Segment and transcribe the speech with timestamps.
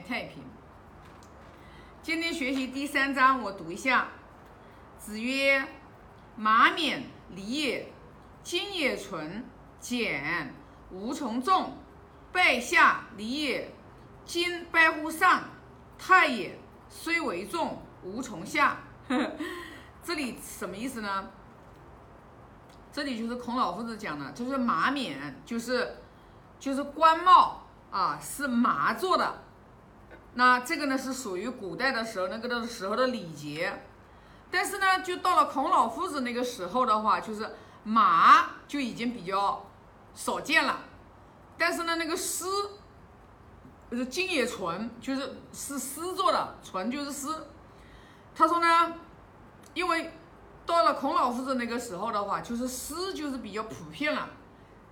[0.00, 0.42] 太平。
[2.02, 4.08] 今天学习第三章，我读一下。
[4.98, 5.64] 子曰
[6.36, 7.92] ：“马冕礼也，
[8.42, 9.44] 今也存，
[9.78, 10.54] 简，
[10.90, 11.76] 无从众。
[12.32, 13.70] 拜下礼也，
[14.24, 15.44] 今拜乎上，
[15.98, 16.58] 太也，
[16.88, 18.78] 虽为众，无从下。
[20.02, 21.30] ”这里什么意思呢？
[22.92, 25.96] 这里就是孔老夫子讲的，就是马冕，就是
[26.58, 29.42] 就是官帽啊，是麻做的。
[30.38, 33.84] 那这个呢是属于古代的时候那个的时候的礼节，
[34.50, 39.64] 但是呢，就到了孔老夫子那个时候的话，就是马就已经比较
[40.14, 40.80] 少见了。
[41.56, 42.72] 但是呢，那个丝，
[43.90, 47.46] 就是金也纯，就是是丝做的，纯就是丝。
[48.34, 48.92] 他说呢，
[49.72, 50.12] 因为
[50.66, 54.28] 到了孔老夫子那个时候的话，就是丝就是比较普遍了，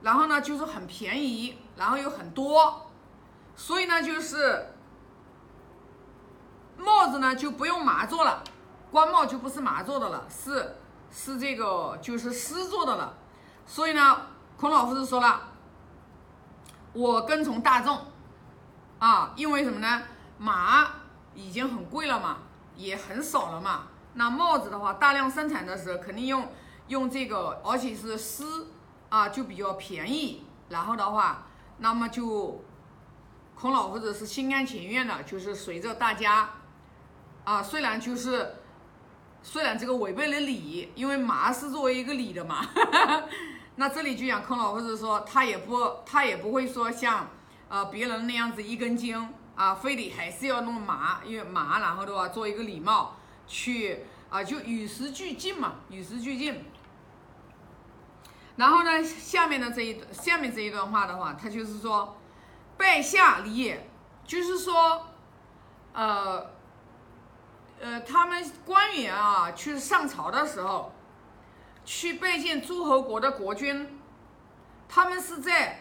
[0.00, 2.90] 然后呢就是很便宜，然后又很多，
[3.54, 4.70] 所以呢就是。
[6.84, 8.44] 帽子呢就不用麻做了，
[8.90, 10.76] 官帽就不是麻做的了，是
[11.10, 13.14] 是这个就是丝做的了。
[13.66, 14.20] 所以呢，
[14.58, 15.40] 孔老夫子说了，
[16.92, 17.98] 我跟从大众
[18.98, 20.02] 啊，因为什么呢？
[20.36, 20.86] 马
[21.34, 22.38] 已经很贵了嘛，
[22.76, 23.84] 也很少了嘛。
[24.12, 26.46] 那帽子的话，大量生产的时候肯定用
[26.88, 28.68] 用这个，而且是丝
[29.08, 30.44] 啊，就比较便宜。
[30.68, 31.46] 然后的话，
[31.78, 32.62] 那么就
[33.54, 36.50] 孔老夫子是心甘情愿的，就是随着大家。
[37.44, 38.54] 啊，虽然就是，
[39.42, 42.66] 虽然这个违背了礼，因为麻是作为一个礼的嘛，
[43.76, 47.28] 那这里就讲孔老夫子说，他也不，他也不会说像，
[47.68, 56.64] 呃，别人那样子一根筋啊，非得还是要弄麻，因为麻，然后的话做一个礼貌，去啊，就与时俱进嘛，与时俱进。
[58.56, 62.16] 然后呢，下面的这一下面这一段话的话，他就是说，
[62.78, 63.76] 拜下礼，
[64.24, 65.08] 就是说，
[65.92, 66.53] 呃。
[67.80, 70.92] 呃，他们官员啊，去上朝的时候，
[71.84, 74.00] 去拜见诸侯国的国君，
[74.88, 75.80] 他们是在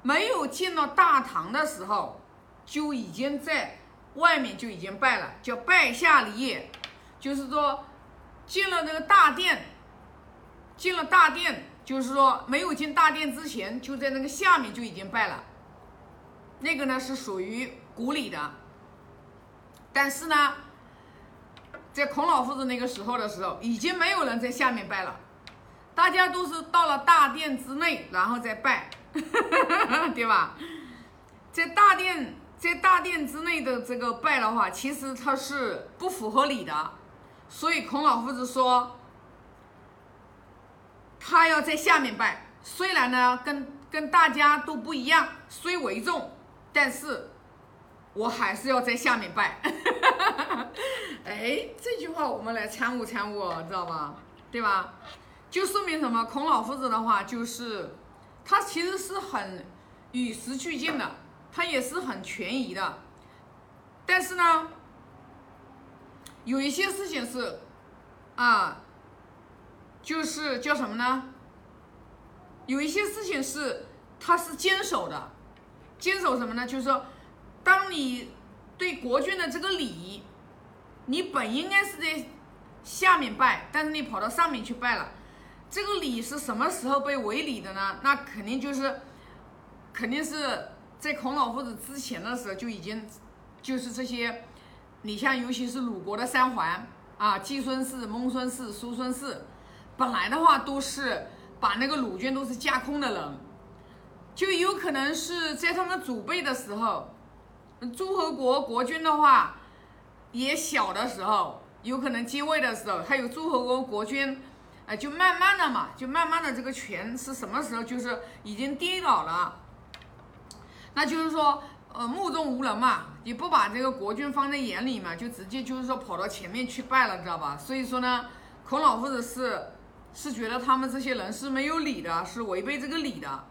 [0.00, 2.20] 没有进到大堂的时候，
[2.64, 3.78] 就已经在
[4.14, 6.58] 外面就已经拜了，叫拜下礼，
[7.20, 7.84] 就是说
[8.46, 9.66] 进了那个大殿，
[10.78, 15.44] 进了大殿，就是说没有进大殿之前，就在那个下面就已经拜了，
[16.60, 18.52] 那个呢是属于古礼的，
[19.92, 20.54] 但是呢。
[21.92, 25.14] 在孔老夫子那个时候的时候，已经没有人在下面拜了，
[25.94, 28.88] 大家都是到了大殿之内，然后再拜，
[30.14, 30.54] 对吧？
[31.52, 36.92] 在大殿在大殿之内的这个拜的话，其实它是不符合礼的，
[37.48, 38.96] 所以孔老夫子说，
[41.20, 46.30] 他要在下面拜，虽然呢跟跟大家都不一样，虽为众，
[46.72, 47.28] 但是。
[48.14, 49.58] 我还是要在下面拜，
[51.24, 54.14] 哎，这句话我们来参悟参悟，知道吧？
[54.50, 54.92] 对吧？
[55.50, 56.24] 就说明什么？
[56.24, 57.94] 孔老夫子的话就是，
[58.44, 59.64] 他其实是很
[60.12, 61.10] 与时俱进的，
[61.50, 62.98] 他也是很权宜的。
[64.04, 64.68] 但是呢，
[66.44, 67.60] 有一些事情是，
[68.36, 68.82] 啊，
[70.02, 71.30] 就是叫什么呢？
[72.66, 73.86] 有一些事情是
[74.20, 75.30] 他是坚守的，
[75.98, 76.66] 坚守什么呢？
[76.66, 77.06] 就是说。
[77.64, 78.30] 当你
[78.76, 80.22] 对国君的这个礼，
[81.06, 82.26] 你本应该是在
[82.82, 85.12] 下面拜，但是你跑到上面去拜了，
[85.70, 87.98] 这个礼是什么时候被违礼的呢？
[88.02, 89.00] 那肯定就是，
[89.92, 90.68] 肯定是
[90.98, 93.06] 在孔老夫子之前的时候就已经，
[93.60, 94.44] 就是这些，
[95.02, 96.86] 你像尤其是鲁国的三桓
[97.18, 99.44] 啊，季孙氏、孟孙氏、叔孙氏，
[99.96, 101.28] 本来的话都是
[101.60, 103.38] 把那个鲁军都是架空的人，
[104.34, 107.08] 就有可能是在他们祖辈的时候。
[107.90, 109.56] 诸侯国国君的话，
[110.30, 114.40] 也小的时候，有可能继位的时候，还有诸侯国国君，
[114.86, 119.60] 呃，就慢慢的嘛，就慢慢的这个权是什么时候，就是已经跌倒了，
[120.94, 121.60] 那就是说，
[121.92, 127.56] 呃，目中无人嘛，也不把这个国君放在眼里嘛，就直接就是说跑到前面去拜了，知道吧？
[127.58, 128.26] 所以说呢，
[128.64, 129.60] 孔老夫子是
[130.14, 133.44] 是觉得他们这些人是没有礼的，是违背这个礼的，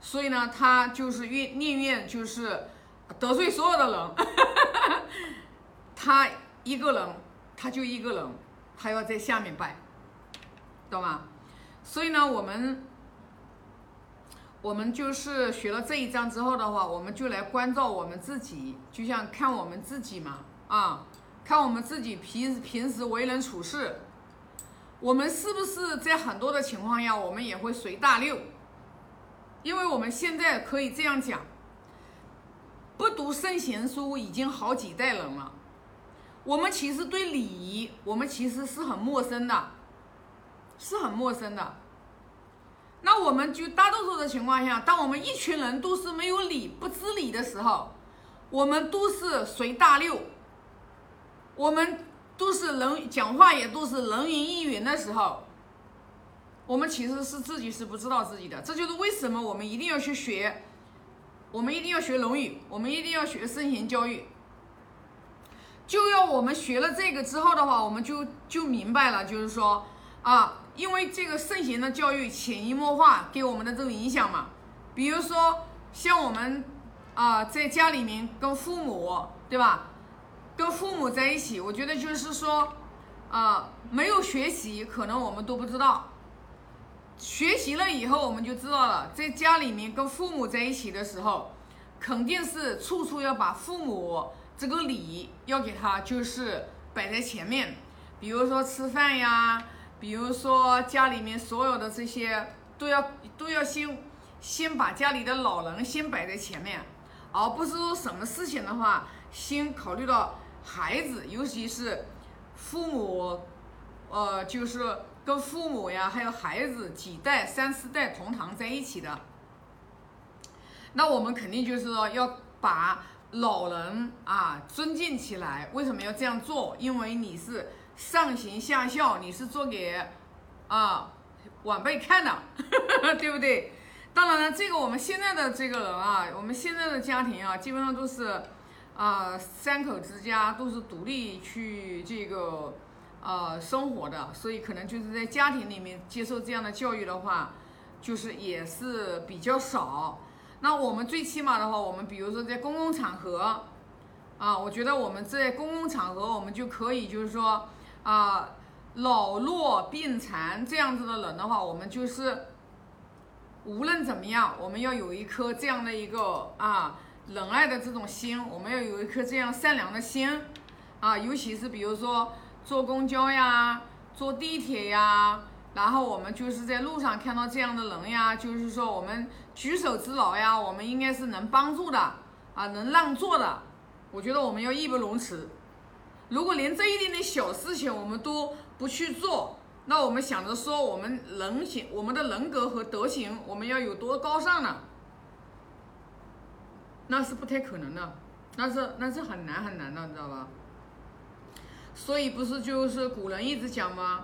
[0.00, 2.70] 所以呢，他就是愿宁愿就是。
[3.18, 4.26] 得罪所有的人，
[5.96, 6.28] 他
[6.62, 7.16] 一个人，
[7.56, 8.26] 他就一个人，
[8.76, 9.76] 他要在下面拜，
[10.88, 11.22] 懂吗？
[11.82, 12.86] 所以呢，我们
[14.62, 20.38] 我们就是学了这一章之后的话，我们就来关照我们自己，就像看我们自己嘛，
[20.68, 21.06] 啊，
[21.44, 24.00] 看我们自己平平时为人处事，
[25.00, 28.38] 我们是不是在很多的情况下，我们也会随大流？
[29.64, 31.40] 因为我们现在可以这样讲。
[32.98, 35.52] 不读圣贤书已经好几代人了。
[36.42, 39.70] 我们其实对礼仪，我们其实是很陌生的，
[40.78, 41.76] 是很陌生的。
[43.02, 47.94] 那我们就大多数的情况下，当我们一群人都是没有礼、不知礼的时候，
[48.50, 50.20] 我们都是随大流，
[51.54, 52.04] 我们
[52.36, 55.44] 都是人讲话也都是人云亦云的时候，
[56.66, 58.60] 我们其实是自己是不知道自己的。
[58.62, 60.64] 这就是为什么我们一定要去学，
[61.50, 64.24] 我们一定要学《论语》，我们一定要学圣贤教育。
[65.86, 69.86] 就要我们学了这个之后的话，我们就就明白了，就是说
[70.22, 74.48] 啊，因为这个圣贤的教育潜移默化给我们的这种影响嘛。
[74.94, 76.62] 比如说像我们
[77.14, 79.86] 啊，在家里面跟父母，对吧？
[80.56, 82.74] 跟父母在一起，我觉得就是说
[83.30, 86.10] 啊，没有学习，可能我们都不知道。
[87.18, 91.52] 学习了以后，我们就知道了，在家里面跟父母在一起的时候，
[91.98, 94.30] 肯定是处处要把父母。
[94.56, 97.76] 这个礼要给他就是摆在前面，
[98.18, 99.62] 比如说吃饭呀，
[100.00, 103.98] 比如说家里面所有的这些都要都要先
[104.40, 106.80] 先把家里的老人先摆在前面，
[107.30, 110.34] 而不是说什么事情的话先考虑到
[110.64, 112.06] 孩子，尤其是
[112.56, 113.40] 父母，
[114.10, 119.20] 呃，就是跟父母呀还有孩子几代三四代同堂在一起的，
[120.94, 123.02] 那我们肯定就是说要把。
[123.32, 126.74] 老人啊，尊敬起来，为什么要这样做？
[126.78, 130.02] 因为你是上行下效，你是做给
[130.66, 131.12] 啊
[131.64, 132.34] 晚辈看的，
[133.20, 133.74] 对不对？
[134.14, 138.42] 当然了，这个我们现在的这个人啊，我们现在的家庭啊，基本上都是
[138.96, 142.74] 啊三口之家，都是独立去这个
[143.22, 147.52] 呃生活的，所以可能就是在家庭里面接受这样的教育的话，
[148.00, 150.20] 就是也是比较少。
[150.60, 153.64] 那我们最起码的话，我们比如说在公共场合，
[154.38, 157.68] 啊，我觉得我们在公共场合，我们就可以就是说，
[158.02, 158.56] 啊，
[158.94, 162.46] 老弱病残这样子的人的话，我们就是
[163.64, 166.98] 无论怎么样，我们要有一颗这样的一个啊
[167.28, 170.40] 仁爱的这种心，我们要有一颗这样善良的心，
[171.00, 172.32] 啊，尤其是比如说
[172.68, 173.80] 坐公交呀，
[174.14, 175.40] 坐地铁呀。
[175.72, 181.98] 然后我们就是在路上看到这样的人呀，就是说我们举手之劳呀，我们应该是能帮助的
[182.54, 183.62] 啊，能让座的。
[184.10, 185.48] 我觉得我们要义不容辞。
[186.28, 194.76] 如果连这一点点小事情我们都不去做，那我们想着说我们人行，我们的人格和德行，我们要有多高尚呢？
[197.06, 198.12] 那是不太可能的，
[198.56, 200.46] 那是那是很难很难的，你知道吧？
[201.98, 204.20] 所以不是就是古人一直讲吗？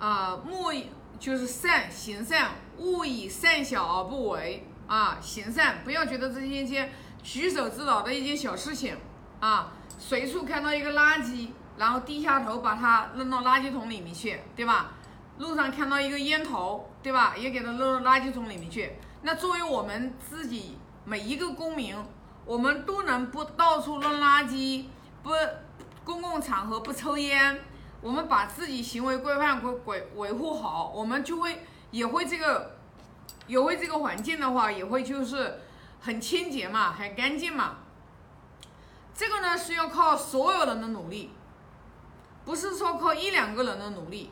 [0.00, 0.88] 啊，莫以
[1.18, 5.16] 就是善行善，勿以善小而不为啊！
[5.22, 8.96] 行善，不要觉得这是一件举手之劳的一件小事情
[9.38, 9.72] 啊！
[9.96, 14.90] 随处看到一个垃圾，然后低下头把它扔到垃圾桶里面去，对吧？
[15.38, 17.34] 路上看到一个烟头，对吧？
[17.38, 18.92] 也给它扔到垃圾桶里面去。
[19.22, 21.96] 那作为我们自己每一个公民，
[22.44, 24.84] 我们都能不到处扔垃圾，
[25.22, 25.30] 不
[26.04, 27.60] 公共场合不抽烟。
[28.00, 32.76] 我们把自己行为规范规规维护好，我们就会也会这个，
[33.46, 35.60] 也会这个环境的话，也会就是
[36.00, 37.76] 很清洁嘛，很干净嘛。
[39.14, 41.30] 这个呢是要靠所有人的努力，
[42.44, 44.30] 不是说靠一两个人的努力。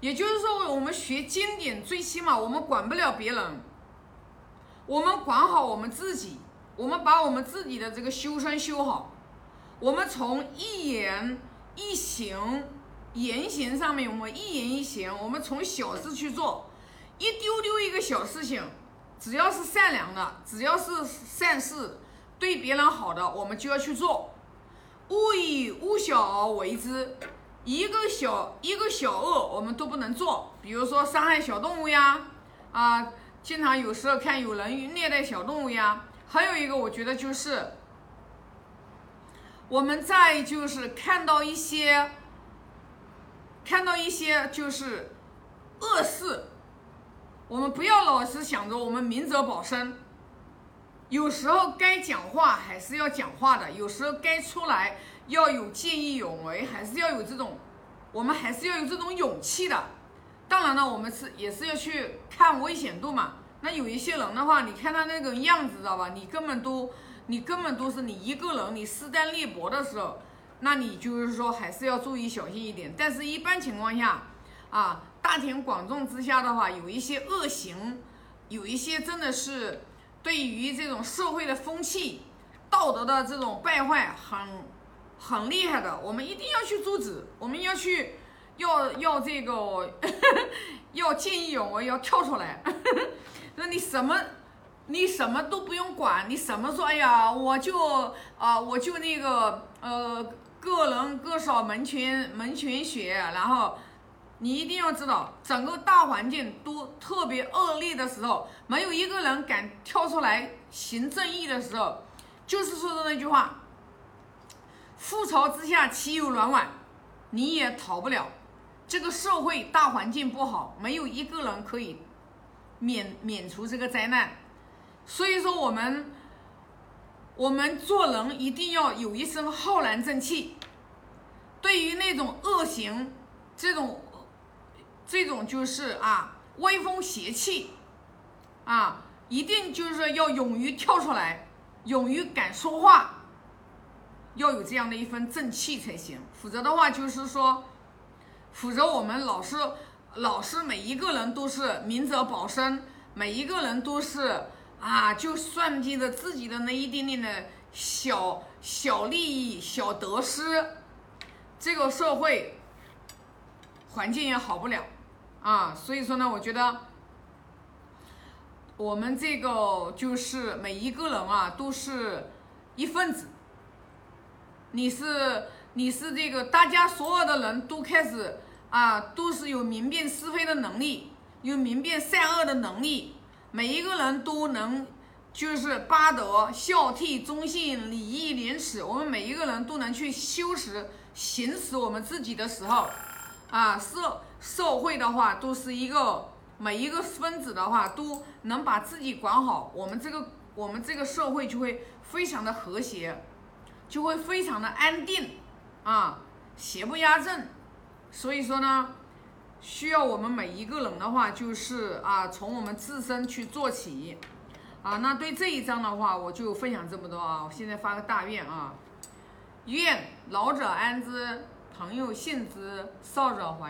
[0.00, 3.60] 也就是说，我们学经典，最起码我们管不了别人，
[4.86, 6.36] 我们管好我们自己，
[6.76, 9.13] 我们把我们自己的这个修身修好，
[9.84, 11.38] 我们从一言
[11.76, 12.64] 一行。
[13.12, 16.70] 言行上面，我们一言一行，我们从小事去做，
[17.18, 18.62] 一丢丢一个小事情，
[19.20, 21.98] 只要是善良的，只要是善事，
[22.38, 24.32] 对别人好的，我们就要去做。
[25.10, 27.18] 勿以恶小而为之，
[27.64, 30.54] 一个小一个小恶我们都不能做。
[30.62, 32.22] 比如说伤害小动物呀，
[32.72, 33.12] 啊，
[33.42, 36.06] 经常有时候看有人虐待小动物呀。
[36.26, 37.74] 还有一个，我觉得就是
[39.74, 42.08] 我们在就是看到一些。
[43.64, 45.10] 看到一些就是
[45.80, 46.44] 恶事，
[47.48, 49.94] 我们不要老是想着我们明哲保身，
[51.08, 57.58] 有时候该讲话还是要讲话的，有时候该出来要有见义勇为，还是要有这种，
[58.12, 59.84] 我们还是要有这种勇气的。
[60.46, 63.36] 当然了，我们是也是要去看危险度嘛。
[63.62, 66.10] 那有一些人的话，你看他那个样子，知道吧？
[66.10, 66.92] 你根本都，
[67.26, 70.20] 你根本都是你一个人，你势单力薄的时候。
[70.60, 74.22] 那你就是说还是要注意小心一点，但是一般情况下，
[74.70, 78.00] 啊，大庭广众之下的话，有一些恶行，
[78.48, 79.82] 有一些真的是
[80.22, 82.22] 对于这种社会的风气、
[82.70, 84.64] 道德的这种败坏很
[85.18, 88.14] 很厉害的，我们一定要去阻止，我们要去
[88.56, 89.92] 要要这个
[90.94, 92.62] 要见义勇为，要跳出来。
[93.56, 94.18] 那你什么
[94.86, 97.76] 你什么都不用管，你什么说哎呀，我就
[98.38, 100.24] 啊我就那个呃
[100.60, 103.78] 个人各扫门前门前雪，然后。
[104.38, 112.02] 你一定要知道，整个大环境都特别恶劣的时候，没有一个人敢跳出来行正义的时候，
[112.44, 113.60] 就是说的那句话
[115.00, 116.66] ：“覆巢之下岂有卵卵？”
[117.30, 118.26] 你也逃不了。
[118.86, 122.02] 这个社会大环境不好，没有一个人可以
[122.80, 124.30] 免免除这个灾难。
[125.06, 126.12] 所以说，我们
[127.36, 130.56] 我们做人一定要有一身浩然正气。
[131.60, 133.12] 对于那种恶行，
[133.56, 134.00] 这种。
[135.06, 137.72] 这种就是啊，威风邪气，
[138.64, 141.46] 啊，一定就是要勇于跳出来，
[141.84, 143.16] 勇于敢说话，
[144.36, 146.18] 要有这样的一份正气才行。
[146.32, 147.64] 否则的话，就是说，
[148.52, 149.58] 否则我们老是
[150.14, 152.82] 老是每一个人都是明哲保身，
[153.12, 154.44] 每一个人都是
[154.84, 160.42] 啊，就算计着自己的那一点点的小小利益、小得失，
[161.58, 162.58] 这个社会
[163.92, 164.84] 环境也好不了。
[165.40, 166.80] 啊，所以说呢，我觉得
[168.76, 172.30] 我们这个就是每一个人啊，都是
[172.76, 173.28] 一份子。
[174.72, 178.38] 你是你是这个，大家所有的人都开始
[178.68, 181.10] 啊，都是有明辨是非的能力，
[181.40, 183.14] 有明辨善恶的能力。
[183.56, 184.84] 每一个人都能
[185.32, 192.88] 就是八德、孝悌、忠信、礼义廉耻，我们每一个人都能去修持、行使我们自己的时候，
[193.50, 194.20] 啊，社。
[194.40, 203.22] 社会的话，都是一个每一个分子的话，都能把自己管好，我们这个我们这个社会就会非常的和谐，
[203.88, 205.38] 就会非常的安定
[205.84, 206.18] 啊，
[206.56, 207.46] 邪不压正。
[208.10, 208.96] 所以说呢，
[209.64, 214.18] 需要我们每一个人的话，就是啊，从我们自身去做起
[214.82, 214.98] 啊。
[214.98, 217.42] 那对这一章的话，我就分享这么多啊。
[217.42, 218.74] 我现在发个大愿啊，
[219.64, 223.60] 愿老者安之，朋友信之，少者怀。